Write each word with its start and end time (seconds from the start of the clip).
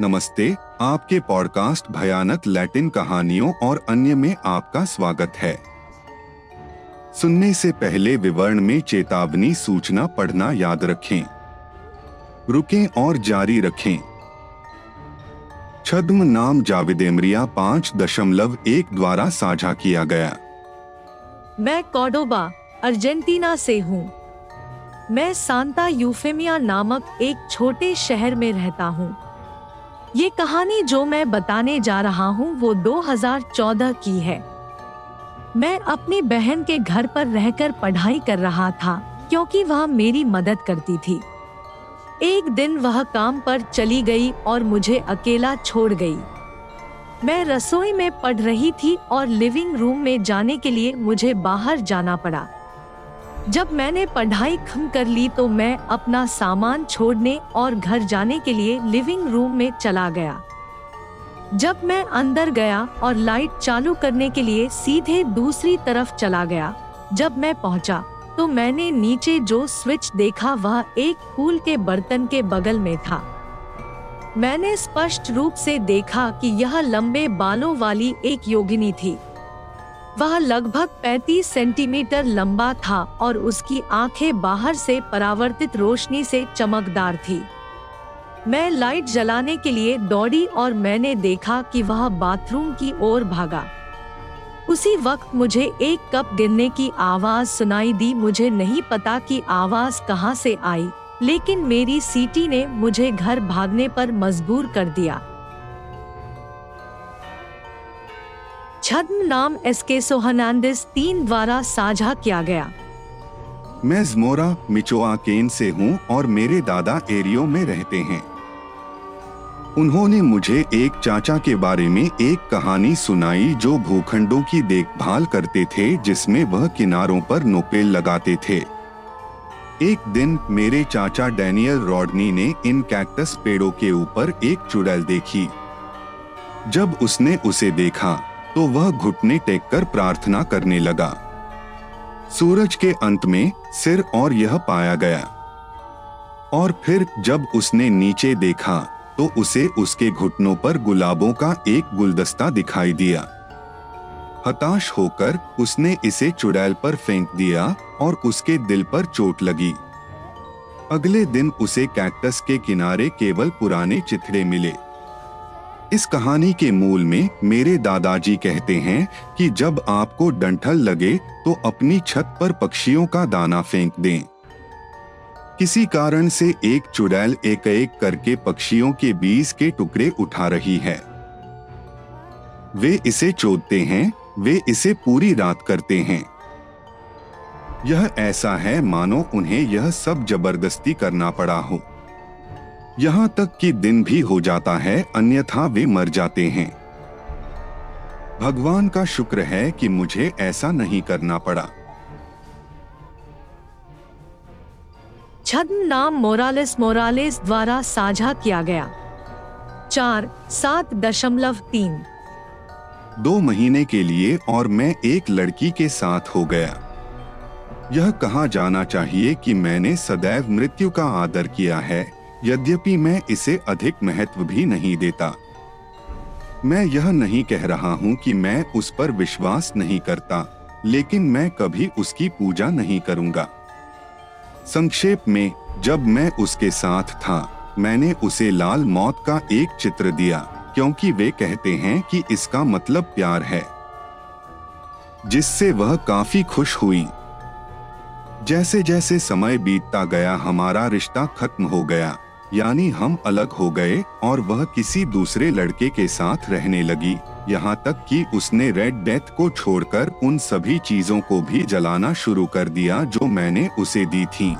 नमस्ते, 0.00 0.56
आपके 0.80 1.20
पॉडकास्ट 1.20 1.90
भयानक 1.90 2.46
लैटिन 2.46 2.88
कहानियों 2.88 3.52
और 3.62 3.86
अन्य 3.88 4.14
में 4.14 4.36
आपका 4.44 4.84
स्वागत 4.84 5.32
है। 5.36 5.62
सुनने 7.20 7.54
से 7.54 7.72
पहले 7.72 8.16
विवरण 8.16 8.60
में 8.60 8.80
चेतावनी 8.80 9.54
सूचना 9.54 10.06
पढ़ना 10.06 10.52
याद 10.52 10.84
रखें। 10.84 11.22
रुकें 12.50 12.86
और 12.86 13.16
जारी 13.16 13.60
रखें। 13.60 13.98
छद्म 15.86 16.22
नाम 16.22 16.62
जाविदेमरिया 16.62 17.44
पाँच 17.44 17.92
दशमलव 17.96 18.58
एक 18.66 18.86
द्वारा 18.94 19.28
साझा 19.28 19.72
किया 19.72 20.04
गया। 20.04 20.36
मैं 21.60 21.84
कॉडोबा, 21.84 22.50
अर्जेंटीना 22.84 23.56
से 23.56 23.78
हूँ। 23.78 24.12
मैं 25.10 25.34
सांता 25.34 25.86
यूफेमिया 25.86 26.58
नामक 26.58 27.18
एक 27.22 27.48
छोटे 27.50 27.94
शहर 27.94 28.34
में 28.34 28.52
रहता 28.52 28.84
हूँ। 28.84 29.29
ये 30.16 30.28
कहानी 30.28 30.82
जो 30.82 31.04
मैं 31.04 31.30
बताने 31.30 31.80
जा 31.80 32.00
रहा 32.00 32.26
हूँ, 32.26 32.54
वो 32.54 32.74
2014 32.74 33.92
की 33.92 34.18
है। 34.18 34.38
मैं 35.56 35.78
अपनी 35.78 36.22
बहन 36.22 36.64
के 36.64 36.78
घर 36.78 37.06
पर 37.06 37.26
रहकर 37.26 37.72
पढ़ाई 37.72 38.18
कर 38.18 38.38
रहा 38.38 38.70
था, 38.70 38.96
क्योंकि 39.30 39.64
वह 39.64 39.86
मेरी 39.86 40.24
मदद 40.24 40.58
करती 40.66 40.98
थी। 40.98 41.20
एक 42.22 42.48
दिन 42.48 42.76
वह 42.78 43.02
काम 43.02 43.40
पर 43.40 43.60
चली 43.60 44.02
गई 44.02 44.30
और 44.30 44.62
मुझे 44.62 44.98
अकेला 44.98 45.54
छोड़ 45.54 45.92
गई। 45.94 46.16
मैं 47.24 47.44
रसोई 47.44 47.92
में 47.92 48.10
पढ़ 48.20 48.36
रही 48.36 48.72
थी 48.72 48.96
और 49.10 49.26
लिविंग 49.26 49.76
रूम 49.76 49.98
में 49.98 50.22
जाने 50.22 50.56
के 50.56 50.70
लिए 50.70 50.94
मुझे 50.94 51.34
बाहर 51.34 51.80
जाना 51.80 52.16
पड़ा। 52.16 52.46
जब 53.48 53.72
मैंने 53.72 54.04
पढ़ाई 54.06 54.56
खम 54.68 54.88
कर 54.88 55.06
ली 55.06 55.28
तो 55.28 55.46
मैं 55.48 55.76
अपना 55.88 56.24
सामान 56.26 56.84
छोड़ने 56.84 57.38
और 57.54 57.74
घर 57.74 58.02
जाने 58.02 58.38
के 58.38 58.52
लिए 58.52 58.78
लिविंग 58.82 59.28
रूम 59.28 59.56
में 59.56 59.70
चला 59.72 60.08
गया। 60.10 60.40
जब 61.54 61.80
मैं 61.84 62.02
अंदर 62.04 62.50
गया 62.50 62.82
और 63.02 63.14
लाइट 63.14 63.58
चालू 63.58 63.94
करने 63.94 64.28
के 64.30 64.42
लिए 64.42 64.68
सीधे 64.68 65.22
दूसरी 65.24 65.76
तरफ़ 65.76 66.14
चला 66.14 66.44
गया, 66.44 66.74
जब 67.14 67.38
मैं 67.38 67.54
पहुँचा 67.54 68.02
तो 68.36 68.46
मैंने 68.46 68.90
नीचे 68.90 69.38
जो 69.40 69.66
स्विच 69.66 70.10
देखा 70.16 70.52
वह 70.54 70.84
एक 70.98 71.16
फूल 71.36 71.58
के 71.58 71.76
बर्तन 71.78 72.26
के 72.26 72.42
बगल 72.42 72.78
में 72.78 72.96
था। 72.98 73.22
मैंने 74.36 74.76
स्पष्ट 74.76 75.30
रूप 75.30 75.54
से 75.54 75.78
देखा 75.78 76.30
कि 76.40 76.48
यह 76.62 76.80
लंबे 76.80 77.26
बालों 77.28 77.76
वाली 77.76 78.14
एक 78.24 78.48
योगिनी 78.48 78.92
थी। 78.92 79.16
वह 80.20 80.38
लगभग 80.38 80.88
35 81.04 81.46
सेंटीमीटर 81.46 82.24
लंबा 82.24 82.72
था 82.74 83.18
और 83.20 83.36
उसकी 83.38 83.80
आँखें 83.90 84.40
बाहर 84.40 84.74
से 84.74 85.00
परावर्तित 85.12 85.76
रोशनी 85.76 86.22
से 86.24 86.44
चमकदार 86.56 87.16
थी। 87.16 87.42
मैं 88.48 88.70
लाइट 88.70 89.04
जलाने 89.04 89.56
के 89.56 89.70
लिए 89.70 89.96
दौड़ी 89.98 90.44
और 90.46 90.72
मैंने 90.72 91.14
देखा 91.14 91.60
कि 91.62 91.82
वह 91.82 92.08
बाथरूम 92.08 92.72
की 92.72 92.92
ओर 93.00 93.24
भागा। 93.24 93.64
उसी 94.68 94.96
वक्त 94.96 95.34
मुझे 95.34 95.72
एक 95.82 96.10
कप 96.14 96.34
गिरने 96.34 96.68
की 96.68 96.90
आवाज़ 96.98 97.48
सुनाई 97.48 97.92
दी। 97.92 98.12
मुझे 98.14 98.50
नहीं 98.50 98.82
पता 98.82 99.18
कि 99.18 99.42
आवाज़ 99.48 100.02
कहाँ 100.08 100.34
से 100.34 100.56
आई, 100.64 100.88
लेकिन 101.22 101.64
मेरी 101.64 102.00
सीटी 102.00 102.46
ने 102.48 102.66
मुझे 102.66 103.10
घर 103.12 103.40
भागने 103.40 103.88
पर 103.88 104.12
मजबूर 104.12 104.66
कर 104.66 104.84
दिया। 104.84 105.20
छद्म 108.90 109.26
नाम 109.26 109.56
एस 109.66 109.82
के 109.82 110.00
सोहनांडिस 110.00 110.84
तीन 110.84 111.24
द्वारा 111.24 111.60
साझा 111.62 112.14
किया 112.14 112.40
गया। 112.42 112.64
मैं 113.84 114.02
जमोरा 114.04 114.56
मिचोआकेन 114.70 115.48
से 115.48 115.68
हूँ 115.70 115.98
और 116.10 116.26
मेरे 116.26 116.60
दादा 116.60 116.98
एरियो 117.10 117.44
में 117.46 117.62
रहते 117.64 117.96
हैं। 117.98 118.22
उन्होंने 119.78 120.20
मुझे 120.22 120.64
एक 120.74 120.98
चाचा 121.04 121.36
के 121.38 121.54
बारे 121.56 121.86
में 121.88 122.02
एक 122.02 122.48
कहानी 122.50 122.94
सुनाई 122.96 123.54
जो 123.54 123.76
भूखंडों 123.78 124.40
की 124.42 124.62
देखभाल 124.62 125.26
करते 125.26 125.64
थे, 125.64 125.96
जिसमें 125.96 126.42
वह 126.44 126.66
किनारों 126.68 127.20
पर 127.20 127.44
नोपेल 127.44 127.86
लगाते 127.86 128.36
थे। 128.48 128.56
एक 129.82 130.08
दिन 130.08 130.38
मेरे 130.50 130.82
चाचा 130.84 131.28
डैनियल 131.28 131.78
रॉडनी 131.82 132.30
ने 132.32 132.52
इन 132.66 132.82
कैक्टस 132.90 133.38
पेड़ों 133.44 133.70
के 133.70 133.92
ऊपर 133.92 134.32
एक 134.44 134.66
चुड़ैल 134.70 135.04
देखी। 135.04 135.48
जब 136.68 136.98
उसने 137.02 137.36
उसे 137.46 137.70
देखा 137.70 138.20
तो 138.54 138.66
वह 138.66 138.90
घुटने 138.90 139.38
टेक 139.38 139.68
कर 139.72 139.84
प्रार्थना 139.84 140.42
करने 140.42 140.78
लगा। 140.78 141.10
सूरज 142.30 142.74
के 142.74 142.92
अंत 143.02 143.26
में 143.26 143.52
सिर 143.74 144.04
और 144.14 144.32
यह 144.32 144.56
पाया 144.58 144.94
गया। 144.94 145.20
और 146.52 146.72
फिर 146.84 147.06
जब 147.18 147.46
उसने 147.54 147.88
नीचे 147.90 148.34
देखा 148.34 148.78
तो 149.18 149.28
उसे 149.38 149.66
उसके 149.78 150.10
घुटनों 150.10 150.54
पर 150.56 150.78
गुलाबों 150.78 151.32
का 151.32 151.54
एक 151.68 151.94
गुलदस्ता 151.94 152.50
दिखाई 152.50 152.92
दिया। 152.92 153.20
हताश 154.46 154.90
होकर 154.90 155.38
उसने 155.58 155.96
इसे 156.04 156.30
चुड़ैल 156.30 156.74
पर 156.74 156.96
फेंक 156.96 157.34
दिया 157.36 157.74
और 158.00 158.14
उसके 158.24 158.58
दिल 158.58 158.82
पर 158.82 159.04
चोट 159.04 159.42
लगी। 159.42 159.72
अगले 160.92 161.24
दिन 161.26 161.50
उसे 161.60 161.86
कैक्टस 161.86 162.40
के 162.40 162.58
किनारे 162.58 163.08
केवल 163.08 163.50
पुराने 163.50 164.00
चिथड़े 164.00 164.44
मिले। 164.44 164.72
इस 165.92 166.06
कहानी 166.06 166.52
के 166.52 166.70
मूल 166.70 167.04
में 167.04 167.28
मेरे 167.44 167.76
दादाजी 167.78 168.36
कहते 168.36 168.74
हैं 168.76 169.08
कि 169.38 169.48
जब 169.50 169.84
आपको 169.88 170.30
डंठल 170.30 170.76
लगे 170.78 171.16
तो 171.44 171.52
अपनी 171.64 172.00
छत 172.06 172.36
पर 172.40 172.52
पक्षियों 172.52 173.06
का 173.06 173.24
दाना 173.24 173.62
फेंक 173.62 173.92
दें। 174.00 174.22
किसी 175.58 175.86
कारण 175.86 176.28
से 176.28 176.54
एक 176.64 176.82
चुड़ैल 176.94 177.36
एक 177.44 177.66
एक 177.66 177.98
करके 178.00 178.36
पक्षियों 178.36 178.92
के 178.92 179.12
बीज 179.12 179.52
के 179.52 179.70
टुकड़े 179.70 180.08
उठा 180.20 180.48
रही 180.48 180.76
है। 180.76 181.02
वे 182.76 182.98
इसे 183.06 183.32
चोदते 183.32 183.80
हैं, 183.80 184.12
वे 184.38 184.60
इसे 184.68 184.94
पूरी 184.94 185.34
रात 185.34 185.62
करते 185.62 185.98
हैं। 186.00 186.24
यह 187.86 188.10
ऐसा 188.18 188.56
है, 188.56 188.80
मानो 188.80 189.24
उन्हें 189.34 189.60
यह 189.60 189.90
सब 189.90 190.26
ज़बरदस्ती 190.26 190.94
करना 190.94 191.30
पड़ा 191.30 191.58
हो। 191.60 191.82
यहाँ 193.00 193.28
तक 193.28 193.58
कि 193.60 193.72
दिन 193.72 194.04
भी 194.04 194.20
हो 194.20 194.40
जाता 194.40 194.78
है 194.78 195.04
अन्यथा 195.16 195.66
वे 195.66 195.86
मर 195.86 196.08
जाते 196.08 196.48
हैं। 196.48 196.70
भगवान 198.42 198.88
का 198.88 199.04
शुक्र 199.04 199.40
है 199.40 199.70
कि 199.70 199.88
मुझे 199.88 200.32
ऐसा 200.40 200.70
नहीं 200.72 201.02
करना 201.02 201.38
पड़ा। 201.38 201.68
छद्म 205.46 205.86
नाम 205.86 206.14
मोरालिस 206.14 206.80
मोरालिस 206.80 207.40
द्वारा 207.40 207.82
साझा 207.82 208.32
किया 208.32 208.62
गया। 208.62 208.90
चार 209.92 210.30
सात 210.50 210.94
दशमलव 210.94 211.54
तीन। 211.54 212.02
दो 213.18 213.38
महीने 213.40 213.84
के 213.84 214.02
लिए 214.02 214.38
और 214.48 214.68
मैं 214.68 214.94
एक 215.04 215.30
लड़की 215.30 215.70
के 215.70 215.88
साथ 215.88 216.20
हो 216.20 216.44
गया। 216.44 216.78
यह 217.92 218.10
कहा 218.10 218.46
जाना 218.46 218.84
चाहिए 218.84 219.34
कि 219.34 219.54
मैंने 219.54 219.96
सदैव 219.96 220.50
मृत्यु 220.50 220.90
का 220.90 221.04
आदर 221.04 221.46
किया 221.46 221.78
है। 221.78 222.19
यद्यपि 222.44 222.96
मैं 222.96 223.20
इसे 223.30 223.60
अधिक 223.68 223.94
महत्व 224.02 224.44
भी 224.44 224.64
नहीं 224.64 224.96
देता। 224.96 225.34
मैं 226.64 226.84
यह 226.84 227.10
नहीं 227.10 227.42
कह 227.44 227.66
रहा 227.66 227.92
हूँ 227.92 228.14
कि 228.16 228.32
मैं 228.34 228.64
उस 228.72 228.90
पर 228.90 229.10
विश्वास 229.10 229.72
नहीं 229.76 229.98
करता, 230.00 230.38
लेकिन 230.84 231.22
मैं 231.22 231.50
कभी 231.50 231.90
उसकी 231.98 232.28
पूजा 232.28 232.68
नहीं 232.70 233.00
करूँगा। 233.00 233.48
संक्षेप 234.66 235.24
में, 235.28 235.52
जब 235.80 236.06
मैं 236.06 236.30
उसके 236.30 236.70
साथ 236.70 237.02
था, 237.02 237.74
मैंने 237.78 238.12
उसे 238.12 238.50
लाल 238.50 238.84
मौत 238.84 239.22
का 239.26 239.40
एक 239.52 239.76
चित्र 239.80 240.10
दिया, 240.10 240.38
क्योंकि 240.74 241.12
वे 241.12 241.30
कहते 241.30 241.74
हैं 241.74 242.00
कि 242.02 242.22
इसका 242.30 242.64
मतलब 242.64 243.04
प्यार 243.04 243.42
है, 243.42 243.66
जिससे 245.26 245.70
वह 245.72 245.96
काफ़ी 245.96 246.42
खुश 246.42 246.76
हुई। 246.76 247.06
जैसे 248.42 248.82
जैसे 248.82 249.18
समय 249.18 249.58
बीतता 249.58 250.04
गया, 250.04 250.34
हमारा 250.34 250.86
रिश्ता 250.86 251.26
खत्म 251.26 251.64
हो 251.64 251.82
गया। 251.84 252.16
यानी 252.54 252.88
हम 252.90 253.16
अलग 253.26 253.50
हो 253.50 253.70
गए 253.70 254.02
और 254.22 254.40
वह 254.40 254.64
किसी 254.74 255.04
दूसरे 255.06 255.50
लड़के 255.50 255.88
के 255.88 256.06
साथ 256.08 256.48
रहने 256.50 256.82
लगी। 256.82 257.16
यहाँ 257.48 257.74
तक 257.84 258.04
कि 258.08 258.24
उसने 258.34 258.70
रेड 258.70 259.02
डेथ 259.04 259.34
को 259.36 259.48
छोड़कर 259.50 260.12
उन 260.22 260.38
सभी 260.38 260.78
चीज़ों 260.78 261.20
को 261.20 261.40
भी 261.42 261.62
जलाना 261.62 262.12
शुरू 262.14 262.46
कर 262.46 262.68
दिया 262.68 263.02
जो 263.04 263.26
मैंने 263.28 263.68
उसे 263.78 264.04
दी 264.06 264.24
थी। 264.28 264.50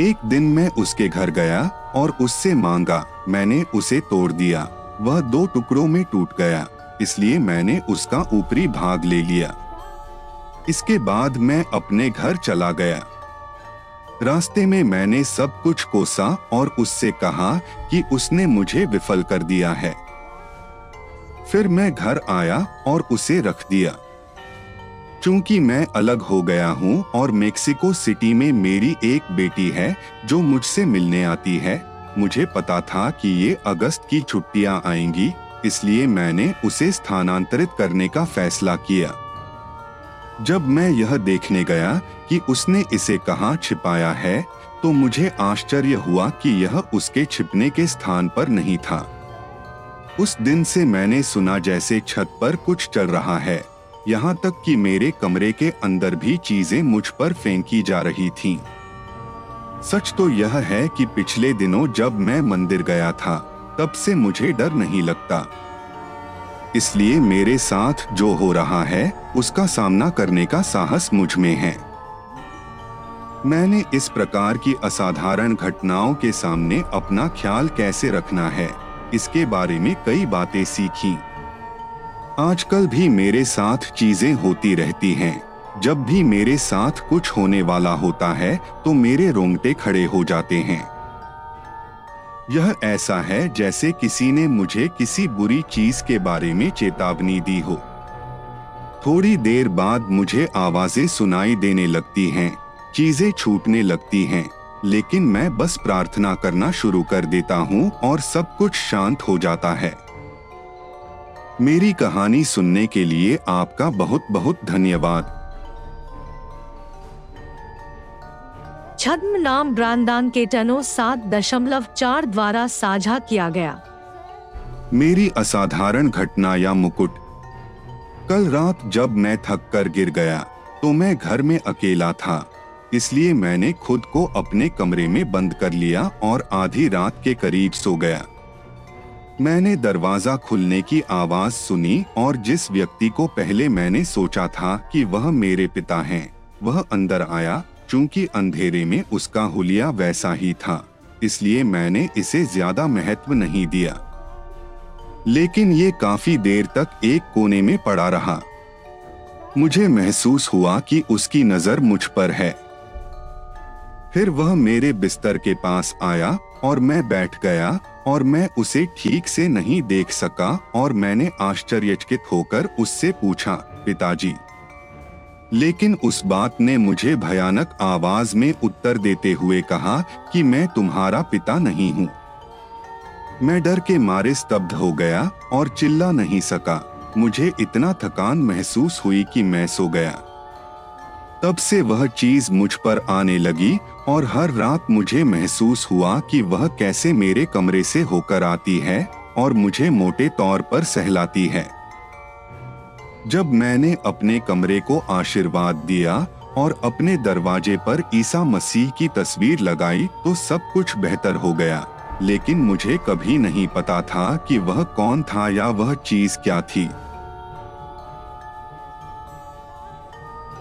एक 0.00 0.24
दिन 0.24 0.42
मैं 0.48 0.68
उसके 0.78 1.08
घर 1.08 1.30
गया 1.30 1.62
और 1.96 2.16
उससे 2.20 2.54
मांगा। 2.54 3.04
मैंने 3.28 3.62
उसे 3.74 4.00
तोड़ 4.00 4.30
दिया। 4.32 4.68
वह 5.00 5.20
दो 5.22 5.44
टुकड़ों 5.46 5.86
में 5.86 6.02
टूट 6.04 6.36
गया, 6.38 6.66
इसलिए 7.00 7.38
मैंने 7.38 7.78
उसका 7.90 8.18
ऊपरी 8.32 8.66
भाग 8.68 9.04
ले 9.04 9.20
लिया। 9.22 9.54
इसके 10.68 10.98
बाद 11.00 11.36
मैं 11.38 11.64
अपने 11.74 12.08
घर 12.10 12.36
चला 12.36 12.70
गया। 12.72 13.02
रास्ते 14.22 14.66
में 14.66 14.82
मैंने 14.82 15.24
सब 15.24 15.62
कुछ 15.62 15.82
कोसा 15.84 16.26
और 16.52 16.68
उससे 16.78 17.10
कहा 17.10 17.60
कि 17.90 18.02
उसने 18.12 18.46
मुझे 18.46 18.84
विफल 18.86 19.22
कर 19.22 19.42
दिया 19.42 19.72
है। 19.72 19.94
फिर 21.52 21.68
मैं 21.68 21.94
घर 21.94 22.20
आया 22.28 22.58
और 22.86 23.06
उसे 23.10 23.40
रख 23.40 23.64
दिया। 23.70 23.94
चूँकि 25.22 25.58
मैं 25.60 25.86
अलग 25.96 26.22
हो 26.22 26.42
गया 26.42 26.68
हूँ 26.68 27.02
और 27.14 27.30
मेक्सिको 27.30 27.92
सिटी 27.92 28.34
में 28.34 28.52
मेरी 28.52 28.96
एक 29.04 29.32
बेटी 29.32 29.68
है 29.70 29.96
जो 30.24 30.40
मुझसे 30.40 30.84
मिलने 30.84 31.24
आती 31.24 31.56
है, 31.56 31.82
मुझे 32.18 32.46
पता 32.46 32.80
था 32.80 33.10
कि 33.10 33.28
ये 33.28 33.56
अगस्त 33.66 34.06
की 34.10 34.20
छुट्टियाँ 34.20 34.82
आएँगी, 34.86 35.32
इसलिए 35.64 36.06
मैंने 36.06 36.54
उसे 36.64 36.92
स्थानांतरित 36.92 37.68
करने 37.78 38.08
का 38.08 38.24
फैसला 38.24 38.76
किया। 38.76 39.12
जब 40.42 40.66
मैं 40.68 40.88
यह 40.90 41.16
देखने 41.16 41.62
गया 41.64 41.92
कि 42.28 42.38
उसने 42.48 42.84
इसे 42.92 43.16
कहाँ 43.18 43.54
छिपाया 43.56 44.10
है 44.12 44.44
तो 44.82 44.92
मुझे 44.92 45.30
आश्चर्य 45.40 45.94
हुआ 45.94 46.28
कि 46.42 46.50
यह 46.62 46.78
उसके 46.94 47.24
छिपने 47.24 47.68
के 47.70 47.86
स्थान 47.86 48.28
पर 48.28 48.48
नहीं 48.48 48.76
था 48.78 49.00
उस 50.20 50.36
दिन 50.42 50.64
से 50.64 50.84
मैंने 50.84 51.22
सुना 51.22 51.58
जैसे 51.58 52.00
छत 52.08 52.38
पर 52.40 52.56
कुछ 52.56 52.88
चल 52.88 53.06
रहा 53.06 53.36
है, 53.38 53.64
यहाँ 54.08 54.34
तक 54.34 54.62
कि 54.64 54.76
मेरे 54.76 55.10
कमरे 55.20 55.52
के 55.52 55.70
अंदर 55.84 56.14
भी 56.14 56.36
चीज़ें 56.36 56.82
मुझ 56.82 57.08
पर 57.08 57.32
फेंकी 57.32 57.82
जा 57.82 58.00
रही 58.00 58.28
थीं। 58.30 58.56
सच 59.82 60.12
तो 60.18 60.28
यह 60.28 60.56
है 60.58 60.86
कि 60.88 61.06
पिछले 61.06 61.52
दिनों 61.52 61.86
जब 61.92 62.18
मैं 62.18 62.40
मंदिर 62.40 62.82
गया 62.82 63.12
था, 63.12 63.38
तब 63.78 63.92
से 63.96 64.14
मुझे 64.14 64.52
डर 64.52 64.72
नहीं 64.72 65.02
लगता 65.02 65.46
इसलिए 66.76 67.20
मेरे 67.20 67.56
साथ 67.58 68.12
जो 68.14 68.32
हो 68.34 68.50
रहा 68.52 68.82
है, 68.84 69.12
उसका 69.36 69.64
सामना 69.66 70.08
करने 70.10 70.44
का 70.46 70.60
साहस 70.62 71.08
मुझमें 71.14 71.54
है। 71.56 71.76
मैंने 73.46 73.82
इस 73.94 74.08
प्रकार 74.08 74.56
की 74.56 74.74
असाधारण 74.84 75.54
घटनाओं 75.54 76.14
के 76.14 76.32
सामने 76.32 76.82
अपना 76.94 77.26
ख्याल 77.36 77.68
कैसे 77.76 78.10
रखना 78.10 78.48
है, 78.48 78.68
इसके 79.14 79.44
बारे 79.46 79.78
में 79.78 79.94
कई 80.06 80.26
बातें 80.28 80.64
सीखी। 80.66 81.16
आजकल 82.40 82.86
भी 82.86 83.08
मेरे 83.08 83.44
साथ 83.46 83.92
चीज़ें 83.92 84.32
होती 84.34 84.74
रहती 84.74 85.12
हैं। 85.14 85.80
जब 85.80 86.04
भी 86.04 86.22
मेरे 86.24 86.56
साथ 86.58 87.08
कुछ 87.08 87.30
होने 87.30 87.62
वाला 87.62 87.92
होता 87.94 88.32
है 88.34 88.56
तो 88.84 88.92
मेरे 88.94 89.30
रोंगटे 89.30 89.72
खड़े 89.74 90.04
हो 90.04 90.22
जाते 90.24 90.58
हैं। 90.60 90.82
यह 92.50 92.74
ऐसा 92.84 93.20
है 93.20 93.48
जैसे 93.48 93.90
किसी 93.92 94.30
ने 94.32 94.46
मुझे 94.48 94.88
किसी 94.88 95.26
बुरी 95.28 95.62
चीज़ 95.70 96.02
के 96.04 96.18
बारे 96.18 96.52
में 96.54 96.70
चेतावनी 96.70 97.40
दी 97.40 97.58
हो। 97.60 97.76
थोड़ी 99.06 99.36
देर 99.36 99.68
बाद 99.68 100.08
मुझे 100.10 100.48
आवाज़ें 100.56 101.06
सुनाई 101.06 101.56
देने 101.56 101.86
लगती 101.86 102.28
हैं, 102.30 102.56
चीज़ें 102.94 103.30
छूटने 103.32 103.82
लगती 103.82 104.24
हैं, 104.24 104.48
लेकिन 104.84 105.22
मैं 105.22 105.56
बस 105.56 105.76
प्रार्थना 105.84 106.34
करना 106.34 106.70
शुरू 106.70 107.02
कर 107.02 107.24
देता 107.24 107.56
हूँ 107.56 107.90
और 107.90 108.20
सब 108.20 108.56
कुछ 108.56 108.74
शांत 108.74 109.22
हो 109.22 109.38
जाता 109.38 109.74
है। 109.74 109.96
मेरी 111.60 111.92
कहानी 111.92 112.44
सुनने 112.44 112.86
के 112.86 113.04
लिए 113.04 113.38
आपका 113.48 113.90
बहुत 113.90 114.26
बहुत 114.30 114.64
धन्यवाद। 114.64 115.39
छद्म 119.00 119.36
नाम 119.36 119.74
ब्रांदान 119.74 120.28
के 120.30 120.44
टनो 120.46 120.80
सात 120.82 121.18
दशमलव 121.26 121.84
चार 121.96 122.26
द्वारा 122.26 122.66
साझा 122.66 123.18
किया 123.18 123.48
गया। 123.50 123.80
मेरी 124.92 125.28
असाधारण 125.36 126.08
घटना 126.08 126.54
या 126.56 126.74
मुकुट। 126.74 127.14
कल 128.28 128.44
रात 128.48 128.80
जब 128.86 129.16
मैं 129.16 129.36
थक 129.38 129.70
कर 129.72 129.88
गिर 129.88 130.10
गया 130.10 130.38
तो 130.82 130.92
मैं 130.92 131.14
घर 131.16 131.42
में 131.42 131.58
अकेला 131.58 132.12
था। 132.14 132.44
इसलिए 132.94 133.32
मैंने 133.34 133.72
खुद 133.82 134.04
को 134.12 134.24
अपने 134.36 134.68
कमरे 134.68 135.08
में 135.08 135.30
बंद 135.32 135.54
कर 135.54 135.72
लिया 135.74 136.02
और 136.22 136.48
आधी 136.52 136.88
रात 136.88 137.22
के 137.24 137.34
करीब 137.36 137.72
सो 137.74 137.96
गया। 137.96 138.22
मैंने 139.40 139.76
दरवाज़ा 139.78 140.36
खुलने 140.44 140.82
की 140.82 141.02
आवाज़ 141.12 141.52
सुनी 141.54 142.04
और 142.18 142.36
जिस 142.44 142.70
व्यक्ति 142.70 143.08
को 143.08 143.26
पहले 143.32 143.68
मैंने 143.70 144.04
सोचा 144.06 144.46
था 144.50 144.76
कि 144.92 145.04
वह 145.06 145.30
मेरे 145.32 145.66
पिता 145.66 146.02
हैं, 146.04 146.26
वह 146.62 146.80
अंदर 146.82 147.26
आया 147.30 147.62
चूँकि 147.90 148.24
अंधेरे 148.26 148.84
में 148.84 149.02
उसका 149.12 149.42
हुलिया 149.44 149.88
वैसा 149.90 150.32
ही 150.32 150.52
था, 150.54 150.84
इसलिए 151.22 151.62
मैंने 151.64 152.08
इसे 152.16 152.44
ज़्यादा 152.44 152.86
महत्व 152.86 153.32
नहीं 153.32 153.66
दिया। 153.66 153.94
लेकिन 155.26 155.72
ये 155.72 155.90
काफ़ी 156.00 156.36
देर 156.38 156.66
तक 156.76 157.00
एक 157.04 157.22
कोने 157.34 157.60
में 157.62 157.76
पड़ा 157.78 158.08
रहा। 158.08 158.40
मुझे 159.58 159.86
महसूस 159.88 160.48
हुआ 160.52 160.78
कि 160.80 161.02
उसकी 161.10 161.42
नज़र 161.44 161.80
मुझ 161.80 162.04
पर 162.06 162.30
है। 162.30 162.50
फिर 164.14 164.30
वह 164.30 164.54
मेरे 164.54 164.92
बिस्तर 164.94 165.38
के 165.38 165.54
पास 165.54 165.94
आया 166.02 166.30
और 166.64 166.80
मैं 166.80 167.06
बैठ 167.08 167.36
गया 167.42 167.78
और 168.06 168.22
मैं 168.24 168.48
उसे 168.58 168.84
ठीक 168.98 169.28
से 169.28 169.46
नहीं 169.48 169.80
देख 169.82 170.10
सका 170.10 170.48
और 170.74 170.92
मैंने 170.94 171.30
आश्चर्यचकित 171.40 172.22
होकर 172.32 172.68
उससे 172.78 173.10
पूछा, 173.12 173.54
पिताजी 173.86 174.32
लेकिन 175.52 175.94
उस 175.94 176.24
बात 176.24 176.56
ने 176.60 176.76
मुझे 176.76 177.16
भयानक 177.16 177.78
आवाज़ 177.80 178.36
में 178.36 178.54
उत्तर 178.62 178.98
देते 178.98 179.32
हुए 179.32 179.62
कहा 179.62 180.04
कि 180.32 180.42
मैं 180.42 180.68
तुम्हारा 180.68 181.22
पिता 181.22 181.58
नहीं 181.58 181.92
हूँ। 181.92 182.08
मैं 183.42 183.62
डर 183.62 183.80
के 183.80 183.98
मारे 183.98 184.34
स्तब्ध 184.34 184.72
हो 184.72 184.92
गया 184.92 185.30
और 185.52 185.68
चिल्ला 185.68 186.10
नहीं 186.10 186.40
सका। 186.40 187.12
मुझे 187.16 187.52
इतना 187.60 187.92
थकान 187.92 188.38
महसूस 188.38 189.02
हुई 189.04 189.24
कि 189.34 189.42
मैं 189.42 189.66
सो 189.66 189.88
गया। 189.88 190.22
तब 191.42 191.56
से 191.56 191.80
वह 191.82 192.06
चीज़ 192.06 192.52
मुझ 192.52 192.74
पर 192.74 193.06
आने 193.10 193.38
लगी 193.38 193.78
और 194.08 194.24
हर 194.24 194.50
रात 194.50 194.86
मुझे 194.90 195.24
महसूस 195.24 195.88
हुआ 195.90 196.20
कि 196.20 196.42
वह 196.42 196.66
कैसे 196.66 197.12
मेरे 197.12 197.44
कमरे 197.44 197.82
से 197.82 198.00
होकर 198.00 198.42
आती 198.42 198.78
है 198.78 199.10
और 199.36 199.52
मुझे 199.52 199.90
मोटे 199.90 200.28
तौर 200.28 200.62
पर 200.62 200.84
सहलाती 200.84 201.46
है। 201.46 201.79
जब 203.26 203.52
मैंने 203.52 203.96
अपने 204.06 204.38
कमरे 204.38 204.80
को 204.80 204.98
आशीर्वाद 205.10 205.76
दिया 205.76 206.26
और 206.56 206.80
अपने 206.84 207.16
दरवाजे 207.16 207.76
पर 207.76 208.02
ईसा 208.14 208.44
मसीह 208.44 208.90
की 208.90 209.08
तस्वीर 209.08 209.60
लगाई 209.60 210.06
तो 210.24 210.34
सब 210.34 210.60
कुछ 210.72 210.96
बेहतर 210.96 211.34
हो 211.34 211.52
गया। 211.52 211.86
लेकिन 212.22 212.58
मुझे 212.58 212.98
कभी 213.08 213.38
नहीं 213.38 213.66
पता 213.66 214.00
था 214.02 214.36
कि 214.48 214.58
वह 214.58 214.82
कौन 214.82 215.22
था 215.22 215.48
या 215.48 215.68
वह 215.68 215.94
चीज़ 215.94 216.38
क्या 216.38 216.60
थी। 216.62 216.86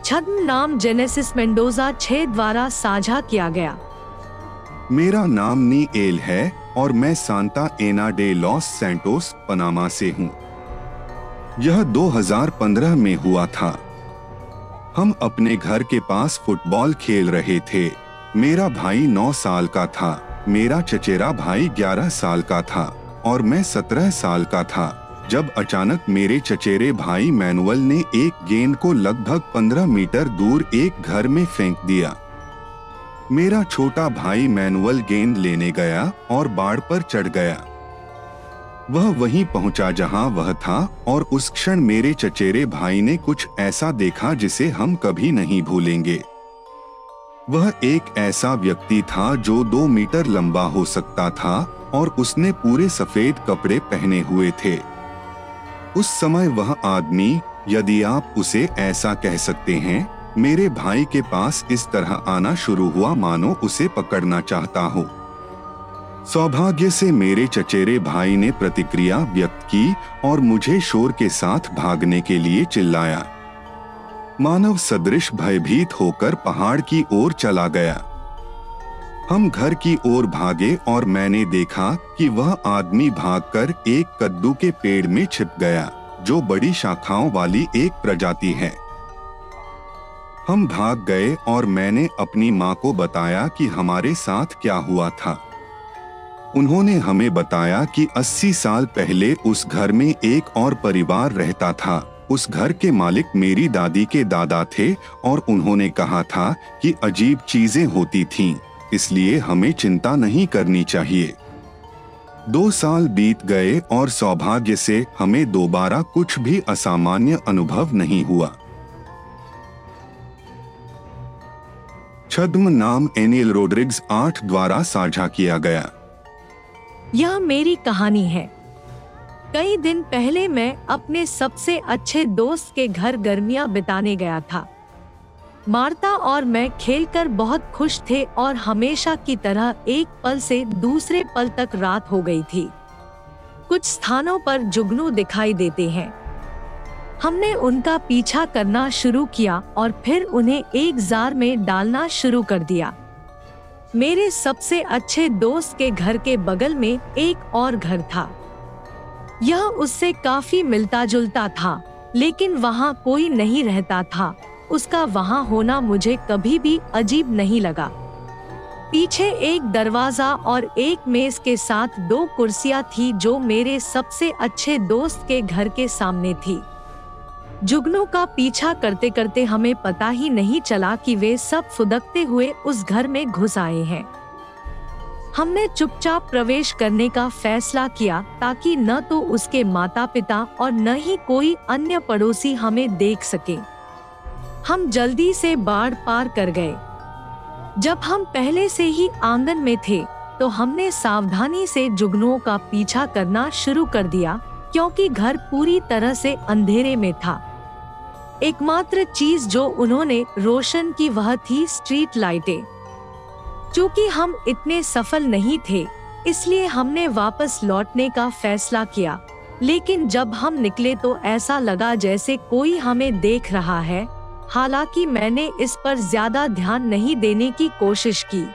छद्म 0.06 0.44
नाम 0.44 0.78
जेनेसिस 0.80 1.36
मेंडोजा 1.38 1.92
छह 1.92 2.26
द्वारा 2.26 2.70
साझा 2.70 3.22
किया 3.22 3.50
गया। 3.50 3.78
मेरा 4.92 5.26
नाम 5.26 5.60
नी 5.60 5.88
एल 5.96 6.20
है 6.20 6.52
और 6.78 6.92
मैं 6.92 7.14
Santa 7.16 7.68
Ana 7.82 8.10
de 8.10 8.34
los 8.34 8.66
Santos 8.66 9.34
Panama 9.50 9.88
से 9.88 10.10
हूँ। 10.20 10.49
यह 11.62 11.84
2015 11.84 12.96
में 12.96 13.16
हुआ 13.16 13.46
था। 13.46 13.80
हम 14.98 15.14
अपने 15.22 15.56
घर 15.56 15.84
के 15.84 16.00
पास 16.00 16.42
फुटबॉल 16.46 16.94
खेल 16.94 17.30
रहे 17.30 17.60
थे। 17.60 17.92
मेरा 18.36 18.70
भाई 18.70 19.08
9 19.08 19.32
साल 19.34 19.68
का 19.68 19.86
था। 19.88 20.46
मेरा 20.48 20.82
चचेरा 20.82 21.32
भाई 21.32 21.70
11 21.70 22.10
साल 22.10 22.42
का 22.42 22.62
था 22.62 22.98
और 23.25 23.42
मैं 23.42 23.63
17 23.63 24.10
साल 24.10 24.44
का 24.44 24.63
था। 24.63 25.06
जब 25.30 25.50
अचानक 25.50 26.00
मेरे 26.10 26.39
चचेरे 26.39 26.92
भाई 26.92 27.32
मैनुअल 27.32 27.78
ने 27.78 28.00
एक 28.00 28.32
गेंद 28.50 28.75
को 28.75 28.94
लगभग 28.94 29.39
15 29.39 29.86
मीटर 29.86 30.24
दूर 30.24 30.70
एक 30.74 31.01
घर 31.01 31.28
में 31.28 31.46
फेंक 31.46 31.78
दिया। 31.86 32.16
मेरा 33.32 33.63
छोटा 33.63 34.10
भाई 34.10 34.48
मैनुअल 34.48 35.00
गेंद 35.00 35.38
लेने 35.38 35.72
गया 35.72 36.12
और 36.32 36.48
बाढ़ 36.48 36.80
पर 36.80 37.01
चढ़ 37.01 37.28
गया। 37.28 37.66
वह 38.89 39.10
वहीं 39.10 39.46
पहुँचा 39.46 39.91
जहाँ 39.91 40.27
वह 40.27 40.53
था 40.53 41.03
और 41.08 41.24
उस 41.24 41.50
क्षण 41.50 41.79
मेरे 41.79 42.13
चचेरे 42.13 42.65
भाई 42.65 43.01
ने 43.01 43.17
कुछ 43.17 43.48
ऐसा 43.60 43.91
देखा 43.91 44.34
जिसे 44.34 44.69
हम 44.69 44.96
कभी 44.96 45.31
नहीं 45.31 45.62
भूलेंगे। 45.62 46.24
वह 47.50 47.74
एक 47.84 48.01
ऐसा 48.17 48.53
व्यक्ति 48.53 49.01
था 49.01 49.36
जो 49.36 49.63
दो 49.63 49.88
मीटर 49.88 50.25
लंबा 50.25 50.62
हो 50.62 50.86
सकता 50.86 51.29
था 51.29 51.75
और 51.93 52.08
उसने 52.08 52.51
पूरे 52.51 52.89
सफ़ेद 52.89 53.36
कपड़े 53.48 53.79
पहने 53.79 54.22
हुए 54.22 54.51
थे। 54.51 54.79
उस 55.98 56.08
समय 56.08 56.48
वह 56.48 56.75
आदमी, 56.86 57.41
यदि 57.69 58.03
आप 58.03 58.34
उसे 58.38 58.69
ऐसा 58.79 59.13
कह 59.13 59.38
सकते 59.38 59.75
हैं, 59.75 60.12
मेरे 60.38 60.69
भाई 60.69 61.05
के 61.05 61.22
पास 61.22 61.65
इस 61.72 61.88
तरह 61.88 62.13
आना 62.27 62.55
शुरू 62.55 62.89
हुआ, 62.89 63.15
मानो 63.15 63.53
उसे 63.63 63.88
पकड़ना 63.88 64.41
चाहता 64.41 64.81
हो। 64.81 65.19
सौभाग्य 66.26 66.90
से 66.90 67.12
मेरे 67.12 67.48
चचेरे 67.48 68.00
भाई 68.00 68.36
ने 68.36 68.52
प्रतिक्रिया 68.52 69.18
व्यक्त 69.18 69.64
की 69.64 69.96
और 70.26 70.40
मुझे 70.40 70.80
शोर 70.80 71.12
के 71.12 71.30
साथ 71.30 71.60
भागने 71.60 72.22
के 72.22 72.38
लिए 72.38 72.66
चिल्लाया। 72.66 73.26
मानव 74.42 74.78
सदृश 74.78 75.34
भयभीत 75.34 75.94
होकर 75.94 76.36
पहाड़ 76.36 76.82
की 76.82 77.06
ओर 77.14 77.34
चला 77.34 77.68
गया। 77.68 78.04
हम 79.30 79.50
घर 79.50 79.74
की 79.74 79.98
ओर 80.06 80.26
भागे 80.26 80.76
और 80.88 81.06
मैंने 81.06 81.46
देखा 81.46 81.98
कि 82.18 82.30
वह 82.30 82.58
आदमी 82.66 83.10
भागकर 83.10 83.74
एक 83.88 84.18
कद्दू 84.24 84.54
के 84.54 84.72
पेड़ 84.72 85.08
में 85.08 85.26
छिप 85.26 85.50
गया, 85.60 85.92
जो 86.22 86.42
बड़ी 86.42 86.74
शाखाओं 86.74 87.32
वाली 87.32 87.68
एक 87.76 87.92
प्रजाति 87.92 88.52
है। 88.52 88.76
हम 90.48 90.68
भाग 90.68 91.06
गए 91.06 91.36
और 91.48 91.66
मैंने 91.66 92.10
अपनी 92.20 92.52
माँ 92.52 92.76
को 92.76 92.94
बताया 92.94 93.48
कि 93.48 93.68
हमारे 93.68 94.16
साथ 94.16 94.46
क्या 94.62 94.76
हुआ 94.76 95.10
था। 95.10 95.49
उन्होंने 96.56 96.98
हमें 96.98 97.34
बताया 97.34 97.86
कि 97.86 98.08
80 98.18 98.53
साल 98.53 98.86
पहले 98.86 99.34
उस 99.34 99.68
घर 99.68 99.91
में 99.91 100.15
एक 100.24 100.58
और 100.58 100.74
परिवार 100.74 101.32
रहता 101.32 101.74
था। 101.74 102.27
उस 102.32 102.51
घर 102.51 102.74
के 102.74 102.91
मालिक 102.91 103.25
मेरी 103.36 103.70
दादी 103.70 104.06
के 104.06 104.24
दादा 104.24 104.65
थे 104.65 104.94
और 105.24 105.39
उन्होंने 105.50 105.89
कहा 105.89 106.24
था 106.24 106.56
कि 106.82 106.96
अजीब 107.03 107.39
चीज़ें 107.39 107.86
होती 107.86 108.24
थीं। 108.24 108.56
इसलिए 108.94 109.38
हमें 109.38 109.72
चिंता 109.72 110.15
नहीं 110.15 110.48
करनी 110.48 110.84
चाहिए। 110.84 111.34
दो 112.50 112.72
साल 112.72 113.08
बीत 113.08 113.46
गए 113.46 113.79
और 113.79 114.10
सौभाग्य 114.10 114.75
से 114.75 115.06
हमें 115.20 115.51
दोबारा 115.51 116.01
कुछ 116.01 116.39
भी 116.39 116.63
असामान्य 116.70 117.39
अनुभव 117.48 117.94
नहीं 117.94 118.25
हुआ। 118.25 118.56
छद्म 122.32 122.70
नाम 122.70 123.10
एनिल 123.18 123.51
रोड्रिग्स 123.51 124.01
आठ 124.12 124.46
द्वारा 124.46 124.84
साझा 124.84 125.27
किया 125.27 125.58
गया। 125.58 125.91
यह 127.16 127.39
मेरी 127.39 127.75
कहानी 127.75 128.24
है। 128.24 128.51
कई 129.54 129.78
दिन 129.78 130.01
पहले 130.01 130.48
मैं 130.48 130.78
अपने 130.88 131.25
सबसे 131.25 131.78
अच्छे 131.78 132.25
दोस्त 132.25 132.72
के 132.75 132.88
घर 132.88 133.18
गर्मियाँ 133.18 133.72
बिताने 133.72 134.16
गया 134.16 134.39
था। 134.39 134.68
मार्ता 135.70 136.10
और 136.10 136.46
मैं 136.46 136.78
खेलकर 136.78 137.28
बहुत 137.28 137.72
खुश 137.75 138.01
थे 138.10 138.24
और 138.24 138.56
हमेशा 138.56 139.16
की 139.16 139.36
तरह 139.36 139.75
एक 139.88 140.08
पल 140.24 140.39
से 140.39 140.66
दूसरे 140.66 141.24
पल 141.36 141.50
तक 141.50 141.70
रात 141.75 142.12
हो 142.12 142.22
गई 142.22 142.44
थी। 142.44 142.70
कुछ 143.70 143.84
स्थानों 143.84 144.39
पर 144.39 144.62
जुगनू 144.62 145.10
दिखाई 145.10 145.54
देते 145.54 145.89
हैं। 145.89 146.13
हमने 147.24 147.54
उनका 147.54 147.98
पीछा 147.98 148.46
करना 148.46 148.89
शुरू 148.89 149.25
किया 149.25 149.63
और 149.78 149.92
फिर 150.06 150.24
उन्हें 150.24 150.63
एक 150.75 150.98
जार 150.98 151.34
में 151.34 151.66
डालना 151.66 152.08
शुरू 152.08 152.44
कर 152.44 152.60
दिया। 152.60 152.94
मेरे 153.96 154.29
सबसे 154.31 154.81
अच्छे 154.81 155.27
दोस्त 155.29 155.77
के 155.77 155.89
घर 155.91 156.17
के 156.17 156.36
बगल 156.38 156.74
में 156.75 157.00
एक 157.17 157.55
और 157.55 157.75
घर 157.75 158.01
था। 158.01 158.29
यह 159.43 159.60
उससे 159.60 160.12
काफ़ी 160.13 160.62
मिलता 160.63 161.03
जुलता 161.05 161.48
था, 161.50 161.81
लेकिन 162.15 162.53
वहाँ 162.55 162.93
कोई 163.03 163.27
नहीं 163.29 163.63
रहता 163.63 164.03
था। 164.05 164.34
उसका 164.72 165.03
वहाँ 165.03 165.43
होना 165.46 165.79
मुझे 165.81 166.17
कभी 166.31 166.60
भी 166.60 166.79
अजीब 166.93 167.34
नहीं 167.36 167.62
लगा। 167.62 167.89
पीछे 168.91 169.29
एक 169.31 169.72
दरवाज़ा 169.72 170.34
और 170.34 170.69
एक 170.77 171.08
मेज 171.08 171.39
के 171.39 171.58
साथ 171.58 172.00
दो 172.00 172.25
कुर्सियाँ 172.38 172.84
थी 172.91 173.12
जो 173.13 173.38
मेरे 173.39 173.79
सबसे 173.79 174.31
अच्छे 174.41 174.77
दोस्त 174.79 175.25
के 175.27 175.41
घर 175.41 175.69
के 175.69 175.88
सामने 175.88 176.34
थी। 176.34 176.62
जुगनू 177.63 178.04
का 178.06 178.24
पीछा 178.25 178.74
करते 178.74 179.10
करते 179.10 179.44
हमें 179.44 179.74
पता 179.75 180.10
ही 180.10 180.30
नहीं 180.30 180.60
चला 180.62 180.96
कि 180.96 181.16
वे 181.16 181.36
सब 181.38 181.70
फुदकते 181.70 182.22
हुए 182.24 182.48
उस 182.66 182.84
घर 182.84 183.08
में 183.08 183.25
घुस 183.25 183.58
आए 183.58 183.82
हैं। 183.84 184.04
हमने 185.38 185.68
चुपचाप 185.68 186.30
प्रवेश 186.32 186.72
करने 186.72 187.08
का 187.10 187.28
फैसला 187.30 187.88
किया 187.88 188.22
ताकि 188.42 188.75
न 188.75 189.00
तो 189.00 189.20
उसके 189.22 189.63
माता 189.63 190.06
पिता 190.06 190.42
और 190.60 190.72
न 190.72 190.96
ही 190.96 191.18
कोई 191.28 191.54
अन्य 191.70 192.00
पड़ोसी 192.00 192.54
हमें 192.54 192.98
देख 192.98 193.24
सके। 193.24 193.58
हम 194.68 194.89
जल्दी 194.89 195.34
से 195.34 195.56
बाढ़ 195.56 195.94
पार 196.06 196.28
कर 196.28 196.51
गए। 196.51 196.74
जब 197.80 198.00
हम 198.00 198.24
पहले 198.34 198.68
से 198.70 198.84
ही 198.84 199.10
आँगन 199.24 199.58
में 199.58 199.75
थे 199.88 200.04
तो 200.39 200.48
हमने 200.48 200.89
सावधानी 200.92 201.66
से 201.68 201.88
जुगनुओं 201.89 202.39
का 202.39 202.58
पीछा 202.72 203.06
करना 203.06 203.50
शुरू 203.50 203.86
कर 203.86 204.08
दिया, 204.08 204.39
क्योंकि 204.74 205.08
घर 205.10 205.38
पूरी 205.51 205.80
तरह 205.80 206.13
से 206.13 206.34
अंधेरे 206.50 206.96
में 206.96 207.13
था। 207.16 207.42
एकमात्र 208.43 209.03
चीज़ 209.05 209.48
जो 209.48 209.65
उन्होंने 209.65 210.24
रोशन 210.38 210.91
की 210.91 211.08
वह 211.10 211.36
थी 211.50 211.65
स्ट्रीट 211.67 212.17
लाइटें। 212.17 212.62
चूँकि 213.75 214.05
हम 214.08 214.36
इतने 214.48 214.81
सफल 214.84 215.24
नहीं 215.25 215.58
थे, 215.69 215.86
इसलिए 216.27 216.65
हमने 216.67 217.08
वापस 217.08 217.60
लौटने 217.63 218.10
का 218.10 218.29
फैसला 218.31 218.84
किया। 218.86 219.19
लेकिन 219.62 220.08
जब 220.08 220.34
हम 220.34 220.60
निकले 220.60 220.96
तो 220.96 221.15
ऐसा 221.17 221.60
लगा 221.60 221.93
जैसे 221.98 222.38
कोई 222.50 222.77
हमें 222.77 223.19
देख 223.22 223.51
रहा 223.53 223.79
है। 223.81 224.08
हालाँकि 224.50 225.05
मैंने 225.08 225.50
इस 225.62 225.75
पर 225.84 225.98
ज़्यादा 226.00 226.48
ध्यान 226.50 226.88
नहीं 226.88 227.15
देने 227.15 227.51
की 227.51 227.69
कोशिश 227.79 228.24
की। 228.34 228.46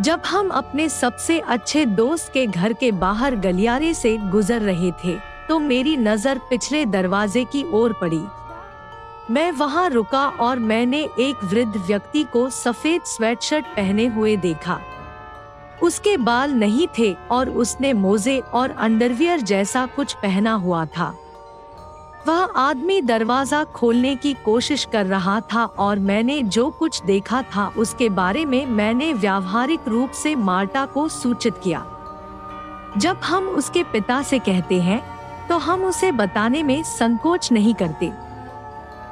जब 0.00 0.22
हम 0.26 0.48
अपने 0.50 0.88
सबसे 0.88 1.38
अच्छे 1.40 1.84
दोस्त 1.86 2.32
के 2.32 2.46
घर 2.46 2.72
के 2.72 2.90
बाहर 2.92 3.36
गलियारे 3.36 3.92
से 3.94 4.16
गुजर 4.30 4.60
रहे 4.62 4.90
थे 5.04 5.16
तो 5.48 5.58
मेरी 5.58 5.96
नज़र 5.96 6.38
पिछले 6.50 6.84
दरवाजे 6.86 7.44
की 7.44 7.64
ओर 7.72 7.92
पड़ी। 7.92 8.22
मैं 9.30 9.50
वहाँ 9.52 9.88
रुका 9.90 10.26
और 10.40 10.58
मैंने 10.58 10.98
एक 11.20 11.44
वृद्ध 11.44 11.76
व्यक्ति 11.76 12.22
को 12.22 12.48
सफ़ेद 12.50 13.02
स्वेटशर्ट 13.02 13.66
पहने 13.66 14.06
हुए 14.06 14.36
देखा। 14.36 14.78
उसके 15.82 16.16
बाल 16.16 16.52
नहीं 16.52 16.86
थे 16.98 17.12
और 17.30 17.50
उसने 17.50 17.92
मोजे 17.92 18.38
और 18.54 18.70
अंडरवियर 18.70 19.40
जैसा 19.40 19.84
कुछ 19.86 20.12
पहना 20.14 20.52
हुआ 20.54 20.84
था। 20.86 21.06
वह 22.26 22.52
आदमी 22.56 23.00
दरवाज़ा 23.02 23.62
खोलने 23.64 24.14
की 24.16 24.32
कोशिश 24.34 24.84
कर 24.84 25.06
रहा 25.06 25.40
था 25.52 25.64
और 25.64 25.98
मैंने 26.00 26.42
जो 26.42 26.68
कुछ 26.70 27.02
देखा 27.02 27.42
था 27.56 27.66
उसके 27.76 28.08
बारे 28.10 28.44
में 28.44 28.64
मैंने 28.66 29.12
व्यावहारिक 29.12 29.88
रूप 29.88 30.10
से 30.12 30.34
मार्टा 30.34 30.84
को 30.86 31.08
सूचित 31.08 31.58
किया। 31.64 31.84
जब 32.98 33.20
हम 33.24 33.48
उसके 33.48 33.82
पिता 33.84 34.20
से 34.22 34.38
कहते 34.40 34.80
हैं 34.80 35.02
तो 35.48 35.58
हम 35.58 35.84
उसे 35.84 36.12
बताने 36.12 36.62
में 36.62 36.82
संकोच 36.82 37.50
नहीं 37.52 37.74
करते। 37.74 38.12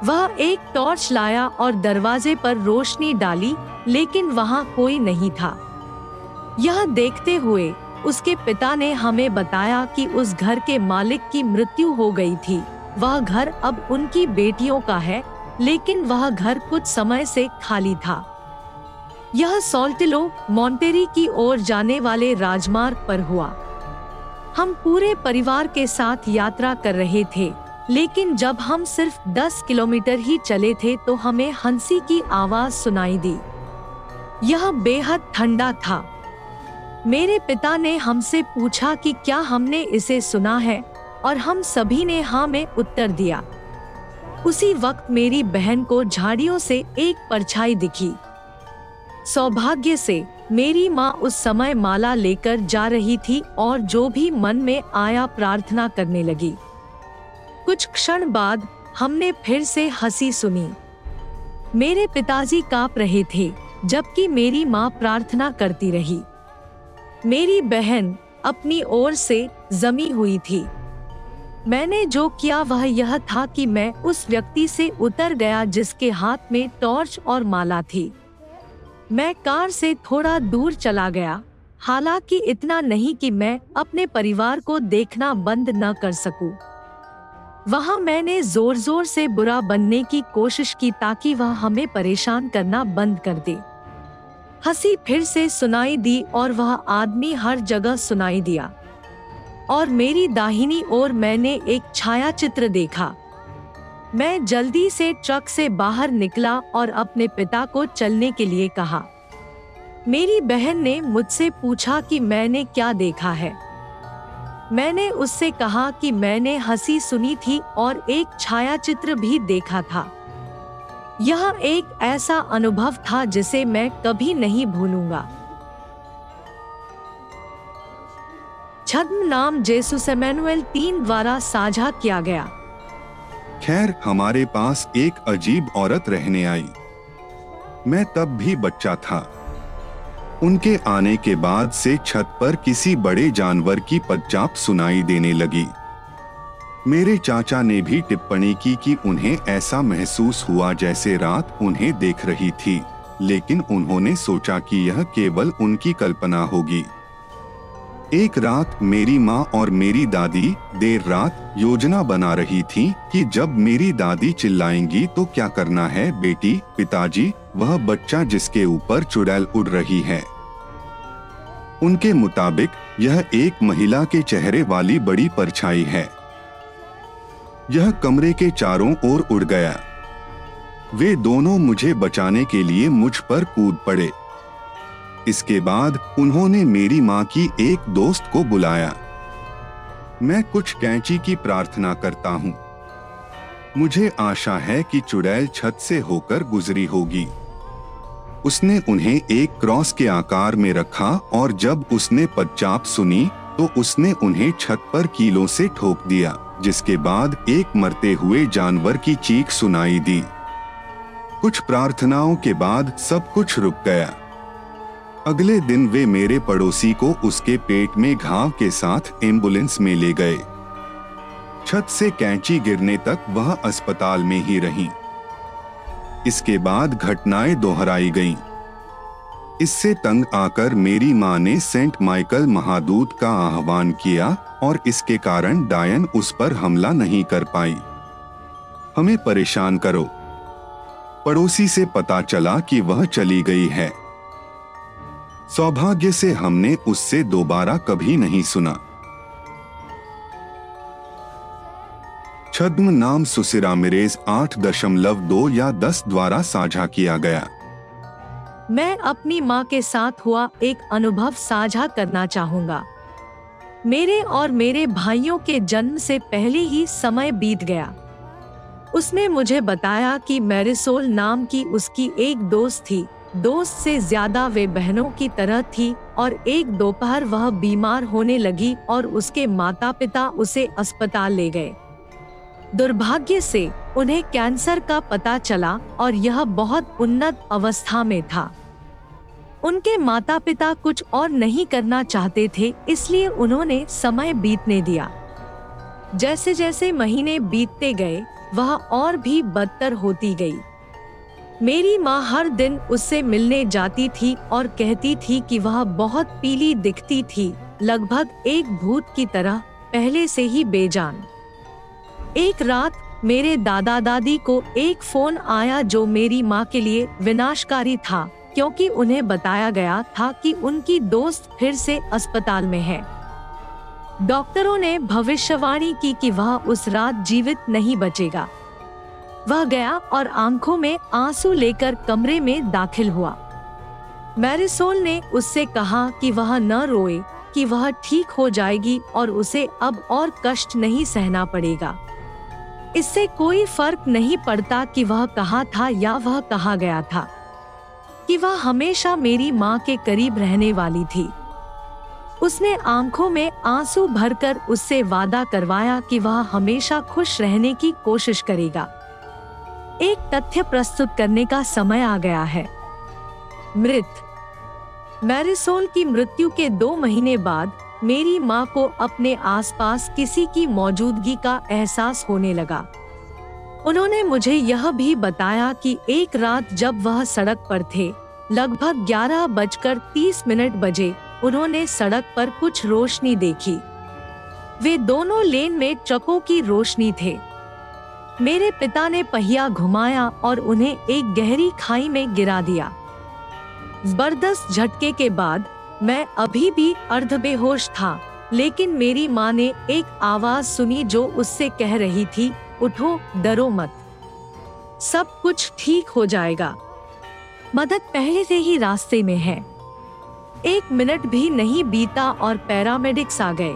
वह 0.03 0.35
एक 0.39 0.59
टॉर्च 0.73 1.11
लाया 1.11 1.47
और 1.47 1.75
दरवाजे 1.75 2.35
पर 2.35 2.57
रोशनी 2.57 3.13
डाली, 3.13 3.55
लेकिन 3.87 4.25
वहाँ 4.25 4.65
कोई 4.75 4.99
नहीं 4.99 5.31
था। 5.31 5.57
यह 6.59 6.85
देखते 6.85 7.35
हुए 7.35 7.73
उसके 8.05 8.35
पिता 8.35 8.75
ने 8.75 8.93
हमें 8.93 9.33
बताया 9.33 9.85
कि 9.85 10.05
उस 10.05 10.33
घर 10.33 10.59
के 10.59 10.77
मालिक 10.79 11.21
की 11.31 11.43
मृत्यु 11.43 11.93
हो 11.93 12.11
गई 12.11 12.35
थी। 12.35 12.63
वह 12.97 13.19
घर 13.19 13.47
अब 13.63 13.87
उनकी 13.91 14.27
बेटियों 14.27 14.79
का 14.81 14.97
है, 14.97 15.23
लेकिन 15.61 16.03
वह 16.03 16.29
घर 16.29 16.59
कुछ 16.59 16.85
समय 16.85 17.25
से 17.25 17.49
खाली 17.63 17.95
था। 17.95 18.23
यह 19.35 19.59
सोल्टिलो 19.59 20.31
मोन्टेरी 20.49 21.05
की 21.15 21.27
ओर 21.27 21.59
जाने 21.59 21.99
वाले 21.99 22.33
राजमार्ग 22.33 23.05
पर 23.07 23.19
हुआ। 23.19 23.53
हम 24.57 24.73
पूरे 24.83 25.15
परिवार 25.15 25.67
के 25.67 25.87
साथ 25.87 26.29
यात्रा 26.29 26.73
कर 26.73 26.95
रहे 26.95 27.23
थे। 27.37 27.53
लेकिन 27.89 28.35
जब 28.35 28.59
हम 28.59 28.83
सिर्फ़ 28.83 29.29
10 29.29 29.63
किलोमीटर 29.67 30.19
ही 30.19 30.37
चले 30.37 30.73
थे 30.73 30.97
तो 30.97 31.15
हमें 31.15 31.51
हँसी 31.51 31.99
की 31.99 32.21
आवाज़ 32.21 32.73
सुनाई 32.73 33.17
दी। 33.17 33.35
यह 34.43 34.71
बेहद 34.71 35.21
ठंडा 35.35 35.71
था। 35.73 36.09
मेरे 37.07 37.39
पिता 37.39 37.77
ने 37.77 37.97
हमसे 37.97 38.41
पूछा 38.41 38.95
कि 38.95 39.13
क्या 39.13 39.37
हमने 39.37 39.81
इसे 39.81 40.21
सुना 40.21 40.57
है, 40.57 40.81
और 41.25 41.37
हम 41.37 41.61
सभी 41.61 42.05
ने 42.05 42.21
हाँ 42.21 42.47
में 42.47 42.67
उत्तर 42.77 43.07
दिया। 43.07 43.43
उसी 44.45 44.73
वक्त 44.73 45.07
मेरी 45.11 45.43
बहन 45.43 45.83
को 45.83 46.03
झाड़ियों 46.03 46.57
से 46.57 46.83
एक 46.99 47.15
परछाई 47.29 47.75
दिखी। 47.75 48.11
सौभाग्य 49.25 49.97
से, 49.97 50.25
मेरी 50.51 50.89
माँ 50.89 51.11
उस 51.11 51.35
समय 51.35 51.73
माला 51.73 52.13
लेकर 52.13 52.59
जा 52.59 52.87
रही 52.87 53.17
थी, 53.17 53.43
और 53.57 53.79
जो 53.79 54.09
भी 54.09 54.31
मन 54.31 54.57
में 54.57 54.83
आया 54.93 55.25
प्रार्थना 55.25 55.87
करने 55.87 56.23
लगी। 56.23 56.53
कुछ 57.65 57.85
क्षण 57.85 58.31
बाद 58.31 58.67
हमने 58.99 59.31
फिर 59.45 59.63
से 59.63 59.87
हँसी 59.87 60.31
सुनी। 60.31 60.69
मेरे 61.75 62.07
पिताजी 62.07 62.61
काँप 62.61 62.97
रहे 62.97 63.23
थे, 63.35 63.51
जबकि 63.85 64.27
मेरी 64.27 64.65
माँ 64.65 64.89
प्रार्थना 64.89 65.49
करती 65.51 65.91
रही। 65.91 66.19
मेरी 67.25 67.61
बहन 67.61 68.15
अपनी 68.45 68.81
ओर 68.81 69.13
से 69.13 69.47
जमी 69.73 70.09
हुई 70.09 70.37
थी। 70.39 70.65
मैंने 71.67 72.05
जो 72.05 72.27
किया 72.29 72.61
वह 72.61 72.83
यह 72.83 73.17
था 73.17 73.45
कि 73.45 73.65
मैं 73.65 73.93
उस 73.93 74.25
व्यक्ति 74.29 74.67
से 74.67 74.89
उतर 75.01 75.33
गया 75.33 75.63
जिसके 75.65 76.09
हाथ 76.09 76.51
में 76.51 76.69
टॉर्च 76.81 77.19
और 77.27 77.43
माला 77.43 77.81
थी। 77.81 78.11
मैं 79.11 79.33
कार 79.35 79.69
से 79.69 79.93
थोड़ा 80.11 80.37
दूर 80.39 80.73
चला 80.73 81.09
गया, 81.09 81.41
हालाँकि 81.79 82.37
इतना 82.37 82.81
नहीं 82.81 83.15
कि 83.15 83.31
मैं 83.31 83.59
अपने 83.77 84.05
परिवार 84.05 84.59
को 84.59 84.79
देखना 84.79 85.33
बंद 85.33 85.69
न 85.69 85.93
कर 85.93 86.11
सकूँ। 86.11 86.51
वहाँ 87.69 87.97
मैंने 87.97 88.41
ज़ोर 88.41 88.77
ज़ोर 88.77 89.05
से 89.05 89.27
बुरा 89.27 89.59
बनने 89.61 90.03
की 90.03 90.21
कोशिश 90.33 90.73
की 90.79 90.89
ताकि 90.91 91.33
वह 91.33 91.51
हमें 91.55 91.87
परेशान 91.87 92.49
करना 92.49 92.83
बंद 92.83 93.19
कर 93.19 93.33
दे। 93.35 93.57
हँसी 94.65 94.95
फिर 95.07 95.23
से 95.23 95.47
सुनाई 95.49 95.97
दी 95.97 96.21
और 96.33 96.51
वह 96.51 96.73
आदमी 96.73 97.33
हर 97.33 97.59
जगह 97.59 97.95
सुनाई 97.95 98.41
दिया। 98.41 98.71
और 99.69 99.89
मेरी 99.89 100.27
दाहिनी 100.27 100.83
ओर 100.91 101.11
मैंने 101.11 101.53
एक 101.67 101.81
छाया 101.95 102.31
चित्र 102.31 102.67
देखा। 102.67 103.13
मैं 104.15 104.45
जल्दी 104.45 104.89
से 104.89 105.11
ट्रक 105.15 105.47
से 105.49 105.69
बाहर 105.69 106.11
निकला 106.11 106.59
और 106.75 106.89
अपने 106.89 107.27
पिता 107.27 107.65
को 107.65 107.85
चलने 107.85 108.31
के 108.31 108.45
लिए 108.45 108.67
कहा। 108.67 109.03
मेरी 110.07 110.39
बहन 110.41 110.83
ने 110.83 110.99
मुझसे 111.01 111.49
पूछा 111.51 112.01
कि 112.01 112.19
मैंने 112.19 112.63
क्या 112.65 112.93
देखा 112.93 113.31
है। 113.31 113.53
मैंने 114.71 115.09
उससे 115.09 115.51
कहा 115.51 115.91
कि 115.91 116.11
मैंने 116.11 116.57
हँसी 116.57 116.99
सुनी 116.99 117.35
थी 117.35 117.59
और 117.77 118.05
एक 118.09 118.27
छाया 118.39 118.77
चित्र 118.77 119.15
भी 119.15 119.39
देखा 119.39 119.81
था। 119.81 120.11
यह 121.21 121.59
एक 121.61 121.85
ऐसा 122.01 122.37
अनुभव 122.37 122.93
था 122.93 123.25
जिसे 123.25 123.65
मैं 123.65 123.89
कभी 123.89 124.33
नहीं 124.33 124.65
भूलूँगा। 124.65 125.29
छद्म 128.87 129.27
नाम 129.27 129.63
जेसु 129.63 129.97
सेमेनुएल 129.97 130.61
तीन 130.61 131.03
द्वारा 131.03 131.39
साझा 131.39 131.91
किया 131.91 132.21
गया। 132.21 132.43
खैर, 133.63 133.95
हमारे 134.03 134.45
पास 134.45 134.89
एक 134.95 135.13
अजीब 135.27 135.67
औरत 135.75 136.05
रहने 136.09 136.45
आई। 136.45 136.69
मैं 137.87 138.05
तब 138.05 138.37
भी 138.37 138.55
बच्चा 138.55 138.95
था। 138.95 139.42
उनके 140.43 140.75
आने 140.87 141.15
के 141.17 141.35
बाद 141.35 141.71
से 141.71 141.97
छत 142.05 142.37
पर 142.41 142.55
किसी 142.55 142.95
बड़े 142.95 143.29
जानवर 143.31 143.79
की 143.79 143.99
पदचाप 143.99 144.53
सुनाई 144.53 145.03
देने 145.03 145.31
लगी। 145.33 145.65
मेरे 146.87 147.17
चाचा 147.17 147.61
ने 147.61 147.81
भी 147.81 148.01
टिप्पणी 148.01 148.53
की 148.53 148.75
कि 148.75 148.95
उन्हें 149.05 149.37
ऐसा 149.47 149.81
महसूस 149.81 150.45
हुआ 150.49 150.73
जैसे 150.73 151.15
रात 151.17 151.57
उन्हें 151.61 151.99
देख 151.99 152.25
रही 152.25 152.49
थी, 152.51 152.81
लेकिन 153.21 153.63
उन्होंने 153.71 154.15
सोचा 154.15 154.59
कि 154.59 154.87
यह 154.87 155.01
केवल 155.03 155.51
उनकी 155.61 155.93
कल्पना 155.93 156.41
होगी। 156.43 156.83
एक 158.13 158.37
रात 158.37 158.79
मेरी 158.81 159.17
माँ 159.19 159.43
और 159.53 159.69
मेरी 159.69 160.05
दादी 160.05 160.55
देर 160.75 161.03
रात 161.07 161.53
योजना 161.57 162.01
बना 162.03 162.33
रही 162.33 162.61
थी 162.63 162.91
कि 163.11 163.23
जब 163.25 163.57
मेरी 163.57 163.91
दादी 163.93 164.31
चिल्लाएँगी 164.31 165.05
तो 165.07 165.25
क्या 165.25 165.47
करना 165.47 165.87
है 165.87 166.11
बेटी, 166.21 166.61
पिताजी? 166.77 167.33
वह 167.55 167.77
बच्चा 167.77 168.23
जिसके 168.23 168.65
ऊपर 168.65 169.03
चुड़ैल 169.03 169.47
उड़ 169.55 169.67
रही 169.69 170.01
है। 170.01 170.23
उनके 171.83 172.13
मुताबिक, 172.13 172.69
यह 172.99 173.25
एक 173.33 173.53
महिला 173.63 174.03
के 174.03 174.21
चेहरे 174.21 174.63
वाली 174.63 174.99
बड़ी 174.99 175.29
परछाई 175.37 175.83
है। 175.83 176.09
यह 177.71 177.91
कमरे 177.91 178.33
के 178.33 178.49
चारों 178.49 178.95
ओर 179.05 179.27
उड़ 179.31 179.43
गया। 179.43 179.79
वे 180.93 181.15
दोनों 181.15 181.57
मुझे 181.57 181.93
बचाने 181.93 182.45
के 182.45 182.63
लिए 182.63 182.89
मुझ 182.89 183.17
पर 183.17 183.43
कूद 183.43 183.77
पड़े। 183.87 184.11
इसके 185.27 185.59
बाद 185.59 186.15
उन्होंने 186.19 186.65
मेरी 186.65 187.01
माँ 187.01 187.25
की 187.25 187.49
एक 187.59 187.79
दोस्त 187.89 188.23
को 188.33 188.43
बुलाया। 188.43 188.95
मैं 190.21 190.43
कुछ 190.43 190.73
कैंची 190.73 191.17
की 191.17 191.35
प्रार्थना 191.35 191.93
करता 191.93 192.29
हूँ। 192.29 192.57
मुझे 193.77 194.11
आशा 194.19 194.57
है 194.57 194.83
कि 194.83 195.01
चुड़ैल 195.01 195.47
छत 195.47 195.77
से 195.79 195.99
होकर 195.99 196.43
गुजरी 196.43 196.85
होगी। 196.85 197.27
उसने 198.45 198.79
उन्हें 198.89 199.15
एक 199.31 199.59
क्रॉस 199.59 199.91
के 199.91 200.07
आकार 200.07 200.55
में 200.55 200.71
रखा 200.73 201.09
और 201.33 201.51
जब 201.51 201.85
उसने 201.93 202.25
पदचाप 202.37 202.83
सुनी 202.85 203.25
तो 203.57 203.67
उसने 203.77 204.11
उन्हें 204.23 204.51
छत 204.59 204.89
पर 204.93 205.07
कीलों 205.07 205.45
से 205.47 205.67
ठोक 205.77 206.07
दिया, 206.07 206.35
जिसके 206.61 206.97
बाद 206.97 207.35
एक 207.49 207.75
मरते 207.75 208.13
हुए 208.13 208.45
जानवर 208.45 208.97
की 208.97 209.15
चीख 209.15 209.49
सुनाई 209.49 209.99
दी। 209.99 210.21
कुछ 211.41 211.59
प्रार्थनाओं 211.59 212.35
के 212.35 212.53
बाद 212.53 212.91
सब 212.99 213.31
कुछ 213.33 213.57
रुक 213.59 213.75
गया। 213.85 214.13
अगले 215.27 215.59
दिन 215.59 215.87
वे 215.87 216.05
मेरे 216.05 216.39
पड़ोसी 216.39 216.91
को 216.93 217.11
उसके 217.25 217.57
पेट 217.57 217.97
में 217.97 218.15
घाव 218.15 218.49
के 218.49 218.69
साथ 218.71 219.23
एंबुलेंस 219.23 219.79
में 219.81 219.93
ले 219.95 220.11
गए। 220.13 220.37
छत 221.67 221.89
से 221.89 222.09
कैंची 222.11 222.59
गिरने 222.59 222.97
तक 222.97 223.25
वह 223.29 223.51
अस्पताल 223.55 224.23
में 224.23 224.39
ही 224.45 224.59
रही। 224.59 224.89
इसके 226.27 226.57
बाद 226.57 226.93
घटनाएँ 226.93 227.55
दोहराई 227.55 228.09
गईं। 228.09 228.35
इससे 229.61 229.93
तंग 229.93 230.25
आकर 230.33 230.75
मेरी 230.75 231.13
माँ 231.13 231.39
ने 231.39 231.59
सेंट 231.59 231.97
माइकल 232.01 232.47
महादूत 232.47 233.19
का 233.21 233.29
आह्वान 233.29 233.91
किया 233.91 234.37
और 234.63 234.79
इसके 234.87 235.17
कारण 235.17 235.67
डायन 235.67 236.05
उस 236.05 236.35
पर 236.39 236.53
हमला 236.53 236.91
नहीं 236.91 237.23
कर 237.23 237.43
पाई। 237.43 237.77
हमें 238.97 239.17
परेशान 239.17 239.77
करो। 239.77 240.07
पड़ोसी 241.25 241.67
से 241.67 241.85
पता 241.85 242.21
चला 242.21 242.59
कि 242.59 242.81
वह 242.81 243.05
चली 243.05 243.41
गई 243.41 243.67
है। 243.67 243.93
सौभाग्य 245.49 246.11
से 246.11 246.33
हमने 246.33 246.75
उससे 246.75 247.23
दोबारा 247.23 247.77
कभी 247.77 248.17
नहीं 248.17 248.43
सुना। 248.43 248.79
छद्म 252.53 252.89
नाम 252.91 253.23
सुसिरा 253.23 253.73
मिरेज 253.75 254.17
आठ 254.29 254.57
दशमलव 254.59 255.21
दो 255.29 255.37
या 255.49 255.69
दस 255.73 256.03
द्वारा 256.07 256.41
साझा 256.41 256.85
किया 256.87 257.15
गया। 257.17 257.47
मैं 258.71 258.97
अपनी 258.97 259.39
माँ 259.41 259.63
के 259.65 259.81
साथ 259.81 260.25
हुआ 260.25 260.47
एक 260.63 260.77
अनुभव 260.91 261.31
साझा 261.37 261.87
करना 261.87 262.25
चाहूँगा। 262.27 262.83
मेरे 263.85 264.19
और 264.21 264.51
मेरे 264.51 264.85
भाइयों 264.87 265.37
के 265.39 265.59
जन्म 265.59 265.97
से 265.97 266.19
पहले 266.31 266.59
ही 266.59 266.85
समय 266.87 267.31
बीत 267.33 267.63
गया। 267.63 267.93
उसने 268.95 269.27
मुझे 269.29 269.61
बताया 269.63 270.17
कि 270.17 270.39
मैरिसोल 270.41 271.07
नाम 271.11 271.45
की 271.45 271.63
उसकी 271.71 272.11
एक 272.19 272.49
दोस्त 272.49 272.83
थी। 272.83 273.05
दोस्त 273.35 273.77
से 273.77 273.99
ज़्यादा 273.99 274.47
वे 274.47 274.67
बहनों 274.69 275.09
की 275.11 275.29
तरह 275.29 275.61
थी 275.71 275.93
और 276.17 276.33
एक 276.47 276.77
दोपहर 276.77 277.23
वह 277.25 277.49
बीमार 277.59 278.03
होने 278.03 278.37
लगी 278.37 278.75
और 278.89 279.05
उसके 279.13 279.47
माता 279.47 279.91
पिता 279.91 280.27
उसे 280.29 280.69
अस्पताल 280.77 281.33
ले 281.33 281.49
गए। 281.49 281.73
दुर्भाग्य 282.75 283.41
से 283.41 283.69
उन्हें 283.97 284.23
कैंसर 284.23 284.79
का 284.79 284.99
पता 284.99 285.37
चला 285.37 285.79
और 285.99 286.15
यह 286.15 286.43
बहुत 286.43 286.97
उन्नत 287.01 287.47
अवस्था 287.51 288.03
में 288.03 288.21
था। 288.23 288.51
उनके 289.63 289.97
माता 289.97 290.37
पिता 290.39 290.73
कुछ 290.73 291.03
और 291.13 291.29
नहीं 291.29 291.65
करना 291.65 292.03
चाहते 292.03 292.49
थे, 292.57 292.73
इसलिए 292.89 293.27
उन्होंने 293.27 293.85
समय 293.89 294.33
बीतने 294.33 294.81
दिया। 294.81 295.11
जैसे 296.15 296.53
जैसे 296.53 296.91
महीने 296.91 297.39
बीतते 297.39 297.93
गए, 297.93 298.21
वह 298.53 298.73
और 298.73 299.17
भी 299.17 299.41
बदतर 299.41 299.93
होती 299.93 300.33
गई। 300.35 300.57
मेरी 301.61 301.97
माँ 301.97 302.21
हर 302.23 302.49
दिन 302.49 302.77
उससे 302.77 303.21
मिलने 303.21 303.65
जाती 303.65 304.09
थी 304.09 304.35
और 304.51 304.67
कहती 304.67 305.15
थी 305.15 305.39
कि 305.39 305.59
वह 305.59 305.83
बहुत 305.83 306.27
पीली 306.41 306.73
दिखती 306.75 307.23
थी, 307.23 307.53
लगभग 307.81 308.29
एक 308.47 308.65
भूत 308.65 309.13
की 309.15 309.25
तरह, 309.25 309.61
पहले 309.93 310.27
से 310.27 310.41
ही 310.41 310.63
बेजान। 310.63 311.23
एक 312.37 312.61
रात 312.61 312.93
मेरे 313.23 313.57
दादा 313.57 313.99
दादी 313.99 314.37
को 314.37 314.63
एक 314.77 315.03
फ़ोन 315.03 315.37
आया 315.37 315.81
जो 315.81 316.05
मेरी 316.05 316.41
माँ 316.41 316.63
के 316.65 316.81
लिए 316.81 317.07
विनाशकारी 317.21 317.97
था, 317.97 318.29
क्योंकि 318.55 318.87
उन्हें 318.87 319.27
बताया 319.27 319.69
गया 319.69 320.01
था 320.19 320.31
कि 320.31 320.53
उनकी 320.53 320.99
दोस्त 320.99 321.49
फिर 321.59 321.75
से 321.75 321.99
अस्पताल 322.13 322.65
में 322.65 322.81
है। 322.81 323.01
डॉक्टरों 324.21 324.77
ने 324.77 324.99
भविष्यवाणी 324.99 325.93
की 325.93 326.13
कि 326.13 326.31
वह 326.31 326.55
उस 326.55 326.87
रात 326.87 327.15
जीवित 327.15 327.57
नहीं 327.69 327.95
बचेगा। 327.97 328.47
वह 329.49 329.63
गया 329.63 329.97
और 329.97 330.27
आँखों 330.27 330.77
में 330.77 330.97
आँसू 331.13 331.51
लेकर 331.51 331.95
कमरे 331.95 332.39
में 332.39 332.71
दाखिल 332.71 333.09
हुआ। 333.09 333.35
मैरिसोल 334.39 334.97
ने 334.97 335.21
उससे 335.33 335.65
कहा 335.65 336.09
कि 336.21 336.31
वह 336.31 336.57
न 336.57 336.81
रोए, 336.81 337.21
कि 337.53 337.65
वह 337.65 337.89
ठीक 337.89 338.29
हो 338.29 338.49
जाएगी 338.49 338.99
और 339.15 339.29
उसे 339.29 339.67
अब 339.81 340.07
और 340.11 340.31
कष्ट 340.45 340.75
नहीं 340.75 341.05
सहना 341.05 341.45
पड़ेगा। 341.45 341.97
इससे 342.95 343.25
कोई 343.27 343.65
फ़र्क 343.65 344.03
नहीं 344.07 344.37
पड़ता 344.37 344.83
कि 344.85 345.03
वह 345.03 345.25
कहा 345.25 345.63
था 345.75 345.87
या 345.89 346.15
वह 346.17 346.39
कहा 346.41 346.75
गया 346.75 347.01
था, 347.03 347.27
कि 348.27 348.37
वह 348.37 348.55
हमेशा 348.55 349.15
मेरी 349.15 349.51
माँ 349.51 349.77
के 349.79 349.95
करीब 349.97 350.37
रहने 350.37 350.71
वाली 350.73 351.03
थी। 351.05 351.27
उसने 352.41 352.75
आँखों 352.75 353.29
में 353.29 353.51
आँसू 353.65 354.07
भरकर 354.07 354.59
उससे 354.69 355.01
वादा 355.03 355.43
करवाया 355.43 355.99
कि 355.99 356.19
वह 356.19 356.39
हमेशा 356.51 356.99
खुश 357.01 357.39
रहने 357.41 357.73
की 357.73 357.93
कोशिश 358.05 358.41
करेगा। 358.41 358.87
एक 360.01 360.29
तथ्य 360.33 360.63
प्रस्तुत 360.63 361.09
करने 361.17 361.45
का 361.45 361.61
समय 361.63 362.01
आ 362.01 362.17
गया 362.17 362.43
है। 362.43 362.67
मृत। 363.77 365.23
मैरिसोल 365.23 365.87
की 365.87 366.05
मृत्यु 366.05 366.49
के 366.49 366.69
दो 366.69 366.95
महीने 366.95 367.37
बाद 367.37 367.71
मेरी 368.03 368.39
माँ 368.39 368.65
को 368.65 368.83
अपने 368.99 369.33
आसपास 369.35 370.09
किसी 370.15 370.45
की 370.45 370.67
मौजूदगी 370.67 371.35
का 371.35 371.61
एहसास 371.71 372.25
होने 372.29 372.53
लगा। 372.53 372.85
उन्होंने 373.85 374.23
मुझे 374.23 374.53
यह 374.53 374.89
भी 374.91 375.15
बताया 375.15 375.71
कि 375.73 375.97
एक 376.09 376.35
रात 376.35 376.73
जब 376.73 377.01
वह 377.03 377.23
सड़क 377.23 377.65
पर 377.69 377.83
थे, 377.95 378.13
लगभग 378.51 379.05
ग्यारह 379.05 379.47
बजकर 379.47 379.97
तीस 380.13 380.43
मिनट 380.47 380.73
बजे 380.73 381.13
उन्होंने 381.43 381.85
सड़क 381.87 382.23
पर 382.35 382.49
कुछ 382.49 382.85
रोशनी 382.85 383.35
देखी। 383.35 383.77
वे 384.81 384.97
दोनों 384.97 385.43
लेन 385.43 385.71
में 385.71 385.95
चकों 386.07 386.39
की 386.39 386.61
रोशनी 386.61 387.13
थे। 387.21 387.37
मेरे 388.41 388.71
पिता 388.71 389.07
ने 389.09 389.23
पहिया 389.23 389.69
घुमाया 389.69 390.27
और 390.43 390.59
उन्हें 390.59 390.97
एक 391.05 391.33
गहरी 391.33 391.71
खाई 391.79 392.09
में 392.09 392.33
गिरा 392.35 392.61
दिया। 392.61 392.91
ज़बरदस्त 394.05 394.73
झटके 394.73 395.11
के 395.11 395.29
बाद 395.29 395.65
मैं 396.03 396.25
अभी 396.37 396.71
भी 396.71 396.95
अर्ध 397.11 397.33
बेहोश 397.33 397.89
था, 397.89 398.19
लेकिन 398.53 398.89
मेरी 398.89 399.27
माँ 399.27 399.53
ने 399.53 399.73
एक 399.89 400.19
आवाज़ 400.21 400.65
सुनी 400.65 401.03
जो 401.03 401.27
उससे 401.27 401.69
कह 401.69 401.95
रही 401.95 402.25
थी, 402.25 402.53
उठो, 402.81 403.19
डरो 403.37 403.69
मत। 403.69 403.93
सब 405.01 405.41
कुछ 405.41 405.71
ठीक 405.79 406.09
हो 406.09 406.25
जाएगा। 406.25 406.75
मदद 407.75 408.01
पहले 408.13 408.43
से 408.43 408.55
ही 408.55 408.77
रास्ते 408.77 409.23
में 409.23 409.37
है। 409.37 409.65
एक 410.65 410.91
मिनट 410.91 411.25
भी 411.27 411.49
नहीं 411.49 411.83
बीता 411.83 412.31
और 412.31 412.57
पैरामेडिक्स 412.57 413.41
आ 413.41 413.53
गए। 413.53 413.75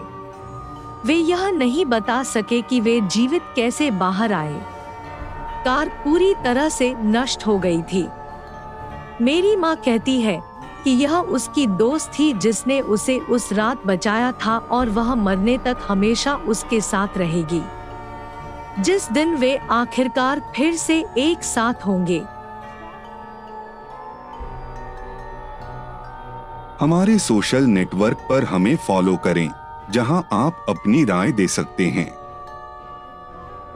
वे 1.06 1.14
यह 1.14 1.50
नहीं 1.50 1.84
बता 1.84 2.22
सके 2.22 2.62
कि 2.62 2.80
वे 2.80 3.00
जीवित 3.00 3.42
कैसे 3.56 3.90
बाहर 3.90 4.32
आए। 4.32 4.60
कार 5.64 5.88
पूरी 5.88 6.34
तरह 6.34 6.68
से 6.68 6.94
नष्ट 6.98 7.46
हो 7.46 7.58
गई 7.58 7.82
थी। 7.82 8.08
मेरी 9.20 9.56
माँ 9.56 9.76
कहती 9.76 10.20
है 10.20 10.47
कि 10.84 10.90
यह 10.90 11.16
उसकी 11.16 11.66
दोस्त 11.66 12.12
थी 12.18 12.32
जिसने 12.32 12.80
उसे 12.80 13.18
उस 13.18 13.52
रात 13.52 13.86
बचाया 13.86 14.32
था 14.32 14.58
और 14.58 14.88
वह 14.88 15.14
मरने 15.14 15.58
तक 15.58 15.76
हमेशा 15.88 16.34
उसके 16.34 16.80
साथ 16.80 17.18
रहेगी। 17.18 17.62
जिस 18.82 19.12
दिन 19.12 19.34
वे 19.34 19.56
आखिरकार 19.56 20.52
फिर 20.56 20.76
से 20.76 21.04
एक 21.18 21.42
साथ 21.42 21.86
होंगे। 21.86 22.22
हमारे 26.80 27.18
सोशल 27.18 27.64
नेटवर्क 27.64 28.18
पर 28.28 28.44
हमें 28.44 28.76
फॉलो 28.76 29.16
करें, 29.16 29.50
जहाँ 29.90 30.28
आप 30.32 30.66
अपनी 30.68 31.04
राय 31.04 31.32
दे 31.32 31.46
सकते 31.48 31.86
हैं। 31.86 32.17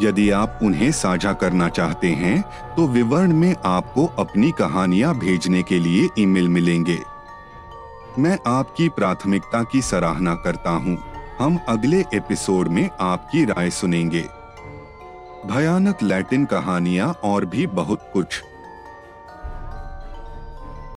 यदि 0.00 0.30
आप 0.30 0.58
उन्हें 0.62 0.90
साझा 0.92 1.32
करना 1.32 1.68
चाहते 1.68 2.08
हैं 2.08 2.42
तो 2.76 2.86
विवरण 2.86 3.32
में 3.32 3.54
आपको 3.64 4.06
अपनी 4.18 4.50
कहानियाँ 4.50 5.14
भेजने 5.18 5.62
के 5.62 5.78
लिए 5.78 6.08
ईमेल 6.18 6.48
मिलेंगे। 6.48 6.98
मैं 8.18 8.38
आपकी 8.46 8.88
प्राथमिकता 8.88 9.62
की 9.62 9.82
सराहना 9.82 10.34
करता 10.34 10.70
हूँ। 10.70 10.98
हम 11.38 11.58
अगले 11.68 12.04
एपिसोड 12.14 12.68
में 12.68 12.88
आपकी 13.00 13.44
राय 13.44 13.70
सुनेंगे। 13.70 14.24
भयानक 15.46 16.02
लैटिन 16.02 16.44
कहानियाँ 16.44 17.12
और 17.24 17.44
भी 17.44 17.66
बहुत 17.66 18.10
कुछ। 18.12 18.42